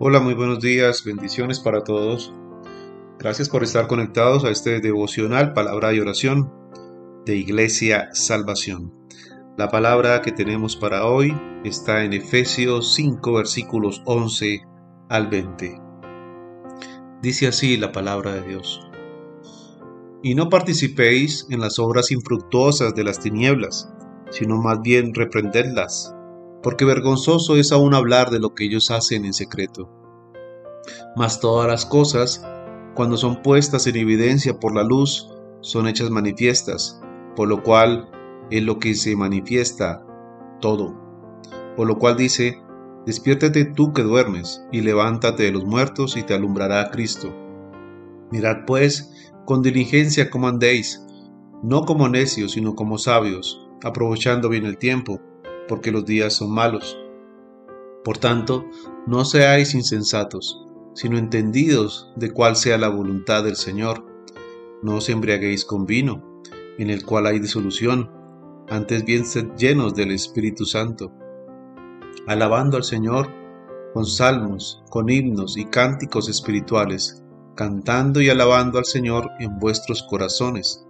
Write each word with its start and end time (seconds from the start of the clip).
Hola, 0.00 0.20
muy 0.20 0.34
buenos 0.34 0.60
días, 0.60 1.02
bendiciones 1.02 1.58
para 1.58 1.82
todos. 1.82 2.32
Gracias 3.18 3.48
por 3.48 3.64
estar 3.64 3.88
conectados 3.88 4.44
a 4.44 4.50
este 4.50 4.78
devocional, 4.78 5.54
palabra 5.54 5.92
y 5.92 5.98
oración 5.98 6.52
de 7.26 7.34
Iglesia 7.34 8.08
Salvación. 8.12 8.92
La 9.56 9.70
palabra 9.70 10.22
que 10.22 10.30
tenemos 10.30 10.76
para 10.76 11.04
hoy 11.04 11.36
está 11.64 12.04
en 12.04 12.12
Efesios 12.12 12.94
5 12.94 13.32
versículos 13.32 14.00
11 14.04 14.60
al 15.08 15.26
20. 15.26 15.80
Dice 17.20 17.48
así 17.48 17.76
la 17.76 17.90
palabra 17.90 18.34
de 18.34 18.42
Dios. 18.42 18.80
Y 20.22 20.36
no 20.36 20.48
participéis 20.48 21.44
en 21.50 21.58
las 21.58 21.80
obras 21.80 22.12
infructuosas 22.12 22.94
de 22.94 23.02
las 23.02 23.18
tinieblas, 23.18 23.92
sino 24.30 24.62
más 24.62 24.80
bien 24.80 25.12
reprendedlas 25.12 26.14
porque 26.62 26.84
vergonzoso 26.84 27.56
es 27.56 27.72
aún 27.72 27.94
hablar 27.94 28.30
de 28.30 28.40
lo 28.40 28.54
que 28.54 28.64
ellos 28.64 28.90
hacen 28.90 29.24
en 29.24 29.32
secreto. 29.32 29.90
Mas 31.16 31.40
todas 31.40 31.68
las 31.68 31.86
cosas, 31.86 32.44
cuando 32.94 33.16
son 33.16 33.42
puestas 33.42 33.86
en 33.86 33.96
evidencia 33.96 34.58
por 34.58 34.74
la 34.74 34.82
luz, 34.82 35.30
son 35.60 35.86
hechas 35.86 36.10
manifiestas, 36.10 37.00
por 37.36 37.48
lo 37.48 37.62
cual 37.62 38.08
es 38.50 38.62
lo 38.62 38.78
que 38.78 38.94
se 38.94 39.14
manifiesta 39.16 40.04
todo. 40.60 40.94
Por 41.76 41.86
lo 41.86 41.98
cual 41.98 42.16
dice, 42.16 42.60
despiértate 43.06 43.64
tú 43.64 43.92
que 43.92 44.02
duermes, 44.02 44.64
y 44.72 44.80
levántate 44.80 45.44
de 45.44 45.52
los 45.52 45.64
muertos, 45.64 46.16
y 46.16 46.22
te 46.22 46.34
alumbrará 46.34 46.90
Cristo. 46.90 47.34
Mirad 48.30 48.64
pues 48.66 49.32
con 49.44 49.62
diligencia 49.62 50.28
cómo 50.28 50.48
andéis, 50.48 51.04
no 51.62 51.84
como 51.84 52.08
necios, 52.08 52.52
sino 52.52 52.74
como 52.74 52.98
sabios, 52.98 53.66
aprovechando 53.82 54.48
bien 54.48 54.66
el 54.66 54.78
tiempo 54.78 55.20
porque 55.68 55.92
los 55.92 56.04
días 56.04 56.32
son 56.32 56.50
malos. 56.50 56.98
Por 58.04 58.18
tanto, 58.18 58.64
no 59.06 59.24
seáis 59.24 59.74
insensatos, 59.74 60.64
sino 60.94 61.18
entendidos 61.18 62.10
de 62.16 62.32
cuál 62.32 62.56
sea 62.56 62.78
la 62.78 62.88
voluntad 62.88 63.44
del 63.44 63.56
Señor. 63.56 64.04
No 64.82 64.96
os 64.96 65.08
embriaguéis 65.08 65.64
con 65.64 65.86
vino, 65.86 66.42
en 66.78 66.90
el 66.90 67.04
cual 67.04 67.26
hay 67.26 67.38
disolución, 67.38 68.10
antes 68.68 69.04
bien 69.04 69.24
sed 69.24 69.46
llenos 69.56 69.94
del 69.94 70.12
Espíritu 70.12 70.64
Santo, 70.64 71.12
alabando 72.26 72.76
al 72.76 72.84
Señor 72.84 73.30
con 73.94 74.06
salmos, 74.06 74.82
con 74.90 75.08
himnos 75.08 75.56
y 75.56 75.64
cánticos 75.64 76.28
espirituales, 76.28 77.22
cantando 77.54 78.20
y 78.20 78.28
alabando 78.28 78.78
al 78.78 78.84
Señor 78.84 79.30
en 79.40 79.58
vuestros 79.58 80.02
corazones, 80.02 80.86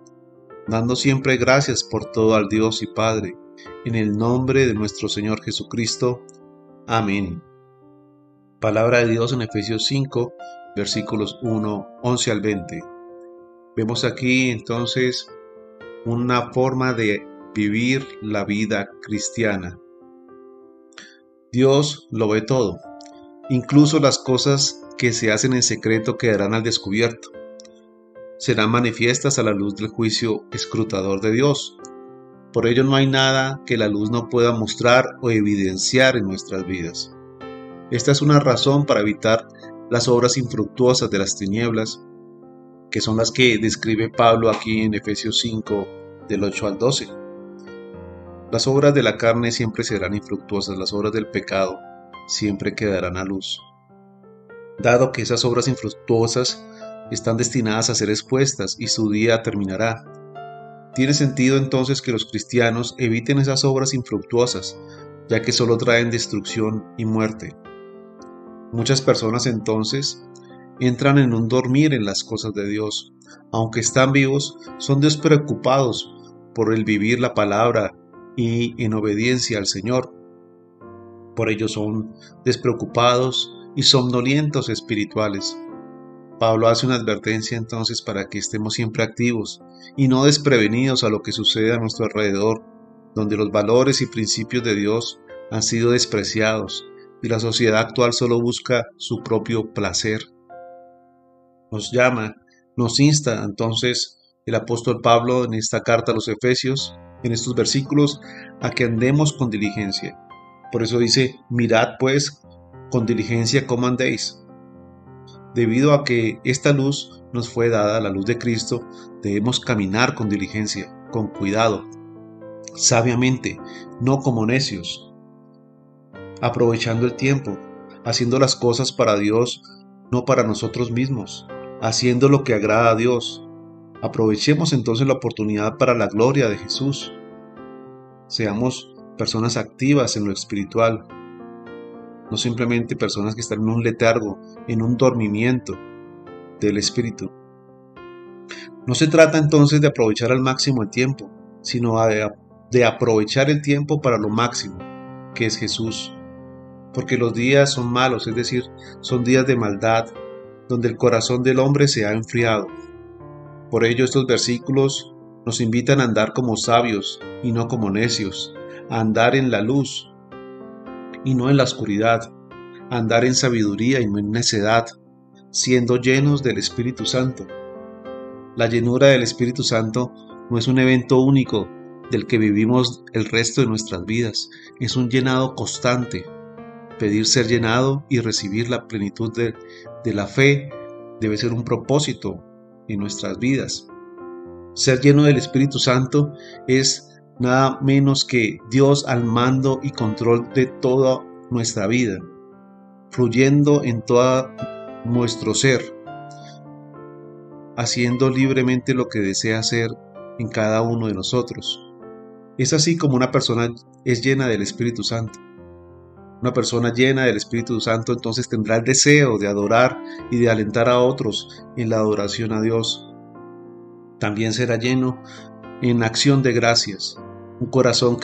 dando 0.66 0.96
siempre 0.96 1.36
gracias 1.36 1.84
por 1.84 2.06
todo 2.06 2.34
al 2.34 2.48
Dios 2.48 2.82
y 2.82 2.86
Padre, 2.88 3.36
en 3.84 3.94
el 3.94 4.16
nombre 4.16 4.66
de 4.66 4.74
nuestro 4.74 5.08
Señor 5.08 5.42
Jesucristo. 5.42 6.22
Amén. 6.86 7.42
Palabra 8.60 8.98
de 8.98 9.08
Dios 9.08 9.32
en 9.32 9.42
Efesios 9.42 9.84
5, 9.86 10.34
versículos 10.76 11.38
1, 11.42 11.88
11 12.02 12.30
al 12.30 12.40
20. 12.40 12.80
Vemos 13.76 14.04
aquí 14.04 14.50
entonces 14.50 15.28
una 16.04 16.52
forma 16.52 16.92
de 16.92 17.26
vivir 17.54 18.06
la 18.22 18.44
vida 18.44 18.90
cristiana. 19.02 19.78
Dios 21.52 22.08
lo 22.10 22.28
ve 22.28 22.42
todo, 22.42 22.78
incluso 23.48 24.00
las 24.00 24.18
cosas 24.18 24.84
que 24.98 25.12
se 25.12 25.32
hacen 25.32 25.52
en 25.52 25.62
secreto 25.62 26.18
quedarán 26.18 26.54
al 26.54 26.62
descubierto. 26.62 27.30
Serán 28.38 28.70
manifiestas 28.70 29.38
a 29.38 29.42
la 29.42 29.52
luz 29.52 29.76
del 29.76 29.88
juicio 29.88 30.44
escrutador 30.52 31.20
de 31.20 31.32
Dios 31.32 31.76
por 32.52 32.66
ello 32.66 32.84
no 32.84 32.96
hay 32.96 33.06
nada 33.06 33.62
que 33.66 33.76
la 33.76 33.88
luz 33.88 34.10
no 34.10 34.28
pueda 34.28 34.52
mostrar 34.52 35.16
o 35.20 35.30
evidenciar 35.30 36.16
en 36.16 36.26
nuestras 36.26 36.66
vidas. 36.66 37.14
Esta 37.90 38.12
es 38.12 38.22
una 38.22 38.40
razón 38.40 38.84
para 38.84 39.00
evitar 39.00 39.48
las 39.90 40.08
obras 40.08 40.36
infructuosas 40.36 41.10
de 41.10 41.18
las 41.18 41.36
tinieblas, 41.36 42.02
que 42.90 43.00
son 43.00 43.16
las 43.16 43.30
que 43.30 43.58
describe 43.58 44.10
Pablo 44.10 44.50
aquí 44.50 44.82
en 44.82 44.94
Efesios 44.94 45.40
5 45.40 45.86
del 46.28 46.44
8 46.44 46.66
al 46.66 46.78
12. 46.78 47.08
Las 48.50 48.66
obras 48.66 48.94
de 48.94 49.02
la 49.02 49.16
carne 49.16 49.52
siempre 49.52 49.84
serán 49.84 50.14
infructuosas, 50.14 50.78
las 50.78 50.92
obras 50.92 51.12
del 51.12 51.28
pecado 51.28 51.78
siempre 52.26 52.74
quedarán 52.74 53.16
a 53.16 53.24
luz. 53.24 53.60
Dado 54.78 55.12
que 55.12 55.22
esas 55.22 55.44
obras 55.44 55.68
infructuosas 55.68 56.64
están 57.10 57.36
destinadas 57.36 57.90
a 57.90 57.94
ser 57.94 58.10
expuestas 58.10 58.76
y 58.78 58.88
su 58.88 59.10
día 59.10 59.42
terminará, 59.42 60.04
tiene 60.94 61.14
sentido 61.14 61.56
entonces 61.56 62.02
que 62.02 62.12
los 62.12 62.24
cristianos 62.26 62.94
eviten 62.98 63.38
esas 63.38 63.64
obras 63.64 63.94
infructuosas, 63.94 64.78
ya 65.28 65.42
que 65.42 65.52
solo 65.52 65.76
traen 65.76 66.10
destrucción 66.10 66.84
y 66.96 67.04
muerte. 67.04 67.56
Muchas 68.72 69.00
personas 69.00 69.46
entonces 69.46 70.24
entran 70.80 71.18
en 71.18 71.34
un 71.34 71.48
dormir 71.48 71.94
en 71.94 72.04
las 72.04 72.24
cosas 72.24 72.52
de 72.54 72.68
Dios. 72.68 73.12
Aunque 73.52 73.80
están 73.80 74.12
vivos, 74.12 74.58
son 74.78 75.00
despreocupados 75.00 76.14
por 76.54 76.74
el 76.74 76.84
vivir 76.84 77.20
la 77.20 77.34
palabra 77.34 77.94
y 78.36 78.82
en 78.82 78.94
obediencia 78.94 79.58
al 79.58 79.66
Señor. 79.66 80.14
Por 81.34 81.50
ello 81.50 81.68
son 81.68 82.14
despreocupados 82.44 83.54
y 83.76 83.84
somnolientos 83.84 84.68
espirituales. 84.68 85.56
Pablo 86.38 86.68
hace 86.68 86.86
una 86.86 86.94
advertencia 86.96 87.58
entonces 87.58 88.02
para 88.02 88.28
que 88.28 88.38
estemos 88.38 88.74
siempre 88.74 89.02
activos 89.02 89.60
y 89.96 90.08
no 90.08 90.24
desprevenidos 90.24 91.04
a 91.04 91.08
lo 91.08 91.22
que 91.22 91.32
sucede 91.32 91.72
a 91.72 91.78
nuestro 91.78 92.06
alrededor, 92.06 92.62
donde 93.14 93.36
los 93.36 93.50
valores 93.50 94.00
y 94.00 94.06
principios 94.06 94.62
de 94.62 94.74
Dios 94.74 95.20
han 95.50 95.62
sido 95.62 95.90
despreciados 95.90 96.84
y 97.22 97.28
la 97.28 97.40
sociedad 97.40 97.80
actual 97.80 98.12
solo 98.12 98.40
busca 98.40 98.86
su 98.96 99.22
propio 99.22 99.72
placer. 99.72 100.20
Nos 101.72 101.90
llama, 101.92 102.36
nos 102.76 103.00
insta 103.00 103.42
entonces 103.44 104.18
el 104.46 104.54
apóstol 104.54 105.00
Pablo 105.02 105.44
en 105.44 105.54
esta 105.54 105.80
carta 105.80 106.12
a 106.12 106.14
los 106.14 106.28
Efesios, 106.28 106.94
en 107.24 107.32
estos 107.32 107.54
versículos, 107.54 108.20
a 108.60 108.70
que 108.70 108.84
andemos 108.84 109.32
con 109.32 109.50
diligencia. 109.50 110.18
Por 110.70 110.82
eso 110.82 110.98
dice, 110.98 111.34
mirad 111.50 111.96
pues 111.98 112.40
con 112.90 113.04
diligencia 113.04 113.66
cómo 113.66 113.86
andéis, 113.86 114.38
Debido 115.54 115.92
a 115.94 116.04
que 116.04 116.40
esta 116.44 116.72
luz 116.72 117.22
nos 117.32 117.48
fue 117.48 117.68
dada, 117.68 118.00
la 118.00 118.10
luz 118.10 118.26
de 118.26 118.38
Cristo, 118.38 118.86
debemos 119.22 119.60
caminar 119.60 120.14
con 120.14 120.28
diligencia, 120.28 120.94
con 121.10 121.28
cuidado, 121.28 121.84
sabiamente, 122.74 123.58
no 124.00 124.20
como 124.20 124.46
necios, 124.46 125.12
aprovechando 126.40 127.06
el 127.06 127.14
tiempo, 127.14 127.58
haciendo 128.04 128.38
las 128.38 128.56
cosas 128.56 128.92
para 128.92 129.18
Dios, 129.18 129.62
no 130.10 130.24
para 130.24 130.44
nosotros 130.44 130.90
mismos, 130.90 131.46
haciendo 131.80 132.28
lo 132.28 132.44
que 132.44 132.54
agrada 132.54 132.90
a 132.90 132.94
Dios. 132.96 133.44
Aprovechemos 134.02 134.72
entonces 134.72 135.06
la 135.06 135.14
oportunidad 135.14 135.76
para 135.76 135.94
la 135.94 136.06
gloria 136.06 136.48
de 136.48 136.58
Jesús. 136.58 137.12
Seamos 138.28 138.94
personas 139.16 139.56
activas 139.56 140.16
en 140.16 140.24
lo 140.24 140.32
espiritual, 140.32 141.06
no 142.30 142.36
simplemente 142.36 142.96
personas 142.96 143.34
que 143.34 143.40
están 143.40 143.60
en 143.60 143.68
un 143.68 143.82
letargo, 143.82 144.38
en 144.66 144.82
un 144.82 144.96
dormimiento 144.96 145.78
del 146.60 146.76
espíritu. 146.76 147.30
No 148.86 148.94
se 148.94 149.06
trata 149.06 149.38
entonces 149.38 149.80
de 149.80 149.88
aprovechar 149.88 150.32
al 150.32 150.40
máximo 150.40 150.82
el 150.82 150.90
tiempo, 150.90 151.30
sino 151.62 151.98
de, 152.70 152.84
aprovechar 152.84 153.50
el 153.50 153.62
tiempo 153.62 154.00
para 154.00 154.18
lo 154.18 154.28
máximo, 154.28 154.78
que 155.34 155.46
es 155.46 155.56
Jesús. 155.56 156.14
Porque 156.94 157.18
los 157.18 157.34
días 157.34 157.72
son 157.72 157.92
malos, 157.92 158.26
es 158.26 158.34
decir, 158.34 158.64
son 159.00 159.24
días 159.24 159.46
de 159.46 159.56
maldad, 159.56 160.06
donde 160.68 160.88
el 160.88 160.96
corazón 160.96 161.42
del 161.42 161.58
hombre 161.58 161.86
se 161.86 162.06
ha 162.06 162.12
enfriado. 162.12 162.66
Por 163.70 163.84
ello 163.84 164.04
estos 164.04 164.26
versículos 164.26 165.14
nos 165.44 165.60
invitan 165.60 166.00
a 166.00 166.04
andar 166.04 166.32
como 166.32 166.56
sabios 166.56 167.20
y 167.42 167.52
no 167.52 167.68
como 167.68 167.90
necios, 167.90 168.54
a 168.88 169.00
andar 169.00 169.36
en 169.36 169.50
la 169.50 169.60
luz, 169.60 170.10
y 171.28 171.34
no 171.34 171.50
en 171.50 171.58
la 171.58 171.64
oscuridad, 171.64 172.32
andar 172.90 173.26
en 173.26 173.34
sabiduría 173.34 174.00
y 174.00 174.06
no 174.06 174.18
en 174.18 174.30
necedad, 174.30 174.86
siendo 175.50 175.98
llenos 175.98 176.42
del 176.42 176.56
Espíritu 176.56 177.04
Santo. 177.04 177.46
La 178.56 178.66
llenura 178.66 179.08
del 179.08 179.22
Espíritu 179.22 179.62
Santo 179.62 180.10
no 180.48 180.56
es 180.56 180.68
un 180.68 180.78
evento 180.78 181.20
único 181.20 181.68
del 182.10 182.26
que 182.26 182.38
vivimos 182.38 183.04
el 183.12 183.26
resto 183.26 183.60
de 183.60 183.66
nuestras 183.66 184.06
vidas, 184.06 184.48
es 184.80 184.96
un 184.96 185.10
llenado 185.10 185.54
constante. 185.54 186.24
Pedir 186.98 187.26
ser 187.26 187.46
llenado 187.46 188.06
y 188.08 188.20
recibir 188.20 188.70
la 188.70 188.88
plenitud 188.88 189.30
de, 189.34 189.54
de 190.04 190.14
la 190.14 190.26
fe 190.26 190.70
debe 191.20 191.36
ser 191.36 191.52
un 191.52 191.62
propósito 191.62 192.42
en 192.88 193.00
nuestras 193.00 193.38
vidas. 193.38 193.86
Ser 194.74 195.00
lleno 195.00 195.24
del 195.24 195.36
Espíritu 195.36 195.78
Santo 195.78 196.32
es 196.66 197.17
nada 197.38 197.78
menos 197.82 198.24
que 198.24 198.58
Dios 198.70 199.06
al 199.06 199.24
mando 199.24 199.80
y 199.82 199.90
control 199.90 200.52
de 200.54 200.66
toda 200.66 201.24
nuestra 201.50 201.86
vida, 201.86 202.18
fluyendo 203.10 203.82
en 203.84 204.02
todo 204.02 204.50
nuestro 205.04 205.54
ser, 205.54 205.82
haciendo 207.76 208.30
libremente 208.30 208.94
lo 208.94 209.08
que 209.08 209.20
desea 209.20 209.60
hacer 209.60 209.90
en 210.38 210.48
cada 210.48 210.82
uno 210.82 211.06
de 211.06 211.14
nosotros. 211.14 211.84
Es 212.58 212.72
así 212.72 212.96
como 212.96 213.14
una 213.14 213.30
persona 213.30 213.72
es 214.04 214.22
llena 214.22 214.48
del 214.48 214.62
Espíritu 214.62 215.02
Santo. 215.02 215.38
Una 216.40 216.52
persona 216.52 216.92
llena 216.92 217.24
del 217.24 217.36
Espíritu 217.36 217.80
Santo 217.80 218.12
entonces 218.12 218.48
tendrá 218.48 218.76
el 218.76 218.84
deseo 218.84 219.38
de 219.38 219.48
adorar 219.48 220.00
y 220.30 220.38
de 220.38 220.50
alentar 220.50 220.88
a 220.88 221.00
otros 221.00 221.64
en 221.76 221.90
la 221.90 221.96
adoración 221.96 222.52
a 222.52 222.60
Dios. 222.60 223.12
También 224.20 224.52
será 224.52 224.76
lleno 224.76 225.22
en 225.82 226.02
acción 226.02 226.42
de 226.42 226.52
gracias. 226.52 227.16
Un 227.60 227.70
corazón 227.70 228.18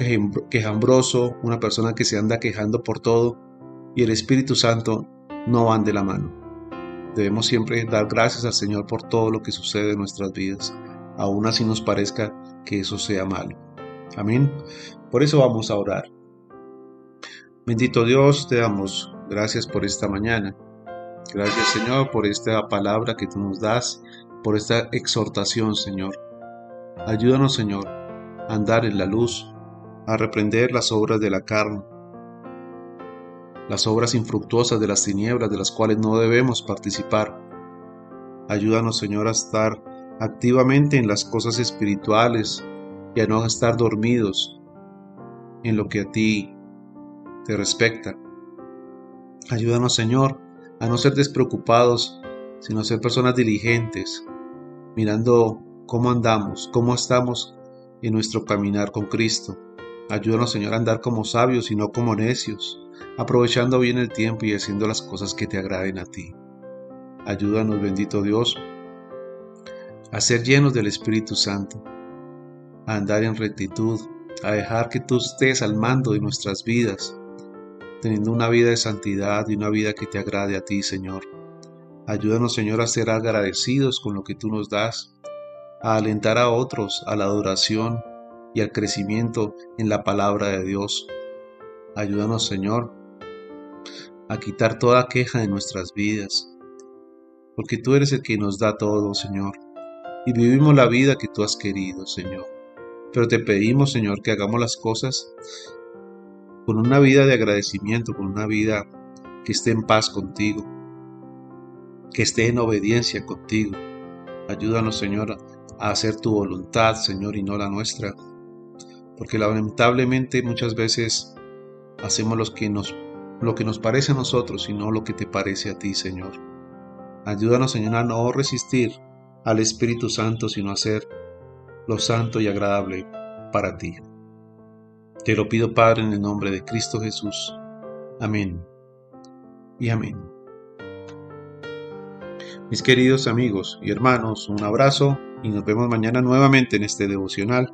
quejambroso, 0.48 1.36
una 1.42 1.58
persona 1.58 1.94
que 1.94 2.04
se 2.04 2.16
anda 2.16 2.38
quejando 2.38 2.84
por 2.84 3.00
todo 3.00 3.36
y 3.96 4.04
el 4.04 4.10
Espíritu 4.10 4.54
Santo 4.54 5.08
no 5.48 5.64
van 5.64 5.82
de 5.82 5.92
la 5.92 6.04
mano. 6.04 6.32
Debemos 7.16 7.46
siempre 7.46 7.84
dar 7.84 8.06
gracias 8.06 8.44
al 8.44 8.52
Señor 8.52 8.86
por 8.86 9.02
todo 9.02 9.32
lo 9.32 9.42
que 9.42 9.50
sucede 9.50 9.92
en 9.92 9.98
nuestras 9.98 10.32
vidas, 10.32 10.72
aun 11.16 11.46
así 11.46 11.64
nos 11.64 11.80
parezca 11.80 12.32
que 12.64 12.80
eso 12.80 12.96
sea 12.96 13.24
malo. 13.24 13.58
Amén. 14.16 14.52
Por 15.10 15.24
eso 15.24 15.40
vamos 15.40 15.70
a 15.70 15.76
orar. 15.76 16.04
Bendito 17.66 18.04
Dios, 18.04 18.46
te 18.46 18.56
damos 18.56 19.12
gracias 19.28 19.66
por 19.66 19.84
esta 19.84 20.08
mañana. 20.08 20.56
Gracias 21.32 21.66
Señor 21.68 22.10
por 22.12 22.26
esta 22.26 22.68
palabra 22.68 23.16
que 23.16 23.26
tú 23.26 23.40
nos 23.40 23.58
das, 23.58 24.00
por 24.44 24.56
esta 24.56 24.88
exhortación 24.92 25.74
Señor. 25.74 26.16
Ayúdanos 27.06 27.54
Señor 27.54 28.03
andar 28.48 28.84
en 28.84 28.98
la 28.98 29.06
luz, 29.06 29.50
a 30.06 30.16
reprender 30.16 30.72
las 30.72 30.92
obras 30.92 31.20
de 31.20 31.30
la 31.30 31.42
carne, 31.42 31.82
las 33.68 33.86
obras 33.86 34.14
infructuosas 34.14 34.78
de 34.80 34.86
las 34.86 35.04
tinieblas 35.04 35.50
de 35.50 35.56
las 35.56 35.70
cuales 35.70 35.98
no 35.98 36.18
debemos 36.18 36.62
participar. 36.62 37.40
Ayúdanos 38.48 38.98
Señor 38.98 39.26
a 39.26 39.30
estar 39.30 39.82
activamente 40.20 40.98
en 40.98 41.08
las 41.08 41.24
cosas 41.24 41.58
espirituales 41.58 42.64
y 43.14 43.20
a 43.20 43.26
no 43.26 43.44
estar 43.46 43.76
dormidos 43.76 44.60
en 45.62 45.76
lo 45.76 45.88
que 45.88 46.00
a 46.00 46.12
ti 46.12 46.54
te 47.44 47.56
respecta. 47.56 48.16
Ayúdanos, 49.50 49.94
Señor, 49.94 50.40
a 50.80 50.86
no 50.86 50.96
ser 50.98 51.14
despreocupados, 51.14 52.20
sino 52.60 52.80
a 52.80 52.84
ser 52.84 53.00
personas 53.00 53.34
diligentes, 53.34 54.26
mirando 54.96 55.62
cómo 55.86 56.10
andamos, 56.10 56.70
cómo 56.72 56.94
estamos 56.94 57.53
en 58.06 58.12
nuestro 58.12 58.44
caminar 58.44 58.92
con 58.92 59.06
Cristo. 59.06 59.58
Ayúdanos, 60.10 60.52
Señor, 60.52 60.74
a 60.74 60.76
andar 60.76 61.00
como 61.00 61.24
sabios 61.24 61.70
y 61.70 61.76
no 61.76 61.90
como 61.90 62.14
necios, 62.14 62.80
aprovechando 63.16 63.78
bien 63.78 63.96
el 63.96 64.10
tiempo 64.10 64.44
y 64.44 64.52
haciendo 64.52 64.86
las 64.86 65.00
cosas 65.00 65.32
que 65.34 65.46
te 65.46 65.56
agraden 65.56 65.98
a 65.98 66.04
ti. 66.04 66.34
Ayúdanos, 67.24 67.80
bendito 67.80 68.20
Dios, 68.20 68.58
a 70.12 70.20
ser 70.20 70.42
llenos 70.42 70.74
del 70.74 70.86
Espíritu 70.86 71.34
Santo, 71.34 71.82
a 72.86 72.96
andar 72.96 73.24
en 73.24 73.36
rectitud, 73.36 73.98
a 74.42 74.52
dejar 74.52 74.90
que 74.90 75.00
tú 75.00 75.16
estés 75.16 75.62
al 75.62 75.74
mando 75.74 76.12
de 76.12 76.20
nuestras 76.20 76.62
vidas, 76.62 77.18
teniendo 78.02 78.30
una 78.30 78.50
vida 78.50 78.68
de 78.68 78.76
santidad 78.76 79.48
y 79.48 79.56
una 79.56 79.70
vida 79.70 79.94
que 79.94 80.06
te 80.06 80.18
agrade 80.18 80.56
a 80.56 80.60
ti, 80.60 80.82
Señor. 80.82 81.22
Ayúdanos, 82.06 82.52
Señor, 82.52 82.82
a 82.82 82.86
ser 82.86 83.08
agradecidos 83.08 83.98
con 83.98 84.14
lo 84.14 84.24
que 84.24 84.34
tú 84.34 84.48
nos 84.48 84.68
das, 84.68 85.14
a 85.84 85.96
alentar 85.96 86.38
a 86.38 86.48
otros 86.48 87.04
a 87.06 87.14
la 87.14 87.24
adoración 87.24 88.00
y 88.54 88.62
al 88.62 88.72
crecimiento 88.72 89.54
en 89.76 89.90
la 89.90 90.02
palabra 90.02 90.48
de 90.48 90.64
Dios. 90.64 91.06
Ayúdanos, 91.94 92.46
Señor, 92.46 92.90
a 94.30 94.38
quitar 94.38 94.78
toda 94.78 95.08
queja 95.08 95.40
de 95.40 95.48
nuestras 95.48 95.92
vidas, 95.92 96.50
porque 97.54 97.76
tú 97.76 97.94
eres 97.94 98.12
el 98.12 98.22
que 98.22 98.38
nos 98.38 98.58
da 98.58 98.78
todo, 98.78 99.12
Señor, 99.12 99.52
y 100.24 100.32
vivimos 100.32 100.74
la 100.74 100.86
vida 100.86 101.16
que 101.16 101.28
tú 101.28 101.42
has 101.42 101.54
querido, 101.54 102.06
Señor. 102.06 102.46
Pero 103.12 103.28
te 103.28 103.38
pedimos, 103.38 103.92
Señor, 103.92 104.22
que 104.22 104.30
hagamos 104.30 104.58
las 104.58 104.78
cosas 104.78 105.34
con 106.64 106.78
una 106.78 106.98
vida 106.98 107.26
de 107.26 107.34
agradecimiento, 107.34 108.14
con 108.14 108.28
una 108.28 108.46
vida 108.46 108.86
que 109.44 109.52
esté 109.52 109.72
en 109.72 109.82
paz 109.82 110.08
contigo, 110.08 110.64
que 112.14 112.22
esté 112.22 112.46
en 112.46 112.58
obediencia 112.58 113.26
contigo. 113.26 113.76
Ayúdanos, 114.48 114.96
Señor, 114.96 115.36
hacer 115.90 116.16
tu 116.16 116.32
voluntad, 116.32 116.94
Señor, 116.94 117.36
y 117.36 117.42
no 117.42 117.56
la 117.58 117.68
nuestra. 117.68 118.14
Porque 119.16 119.38
lamentablemente 119.38 120.42
muchas 120.42 120.74
veces 120.74 121.34
hacemos 122.02 122.38
lo 122.38 122.44
que 122.54 122.68
nos, 122.70 122.94
lo 123.40 123.54
que 123.54 123.64
nos 123.64 123.78
parece 123.78 124.12
a 124.12 124.14
nosotros 124.14 124.68
y 124.68 124.72
no 124.72 124.90
lo 124.90 125.04
que 125.04 125.12
te 125.12 125.26
parece 125.26 125.70
a 125.70 125.78
ti, 125.78 125.94
Señor. 125.94 126.32
Ayúdanos, 127.26 127.72
Señor, 127.72 127.94
a 127.96 128.04
no 128.04 128.32
resistir 128.32 128.92
al 129.44 129.58
Espíritu 129.58 130.08
Santo, 130.08 130.48
sino 130.48 130.70
a 130.70 130.74
hacer 130.74 131.06
lo 131.86 131.98
santo 131.98 132.40
y 132.40 132.48
agradable 132.48 133.06
para 133.52 133.76
ti. 133.76 133.96
Te 135.24 135.34
lo 135.34 135.48
pido, 135.48 135.74
Padre, 135.74 136.02
en 136.02 136.12
el 136.12 136.20
nombre 136.20 136.50
de 136.50 136.64
Cristo 136.64 137.00
Jesús. 137.00 137.54
Amén. 138.20 138.62
Y 139.78 139.90
amén. 139.90 140.18
Mis 142.70 142.82
queridos 142.82 143.26
amigos 143.26 143.78
y 143.82 143.90
hermanos, 143.90 144.48
un 144.48 144.62
abrazo 144.62 145.18
y 145.44 145.50
nos 145.50 145.64
vemos 145.64 145.88
mañana 145.88 146.22
nuevamente 146.22 146.76
en 146.76 146.84
este 146.84 147.06
devocional, 147.06 147.70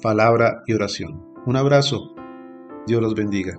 palabra 0.00 0.62
y 0.66 0.72
oración. 0.72 1.20
Un 1.44 1.56
abrazo. 1.56 2.14
Dios 2.86 3.02
los 3.02 3.16
bendiga. 3.16 3.58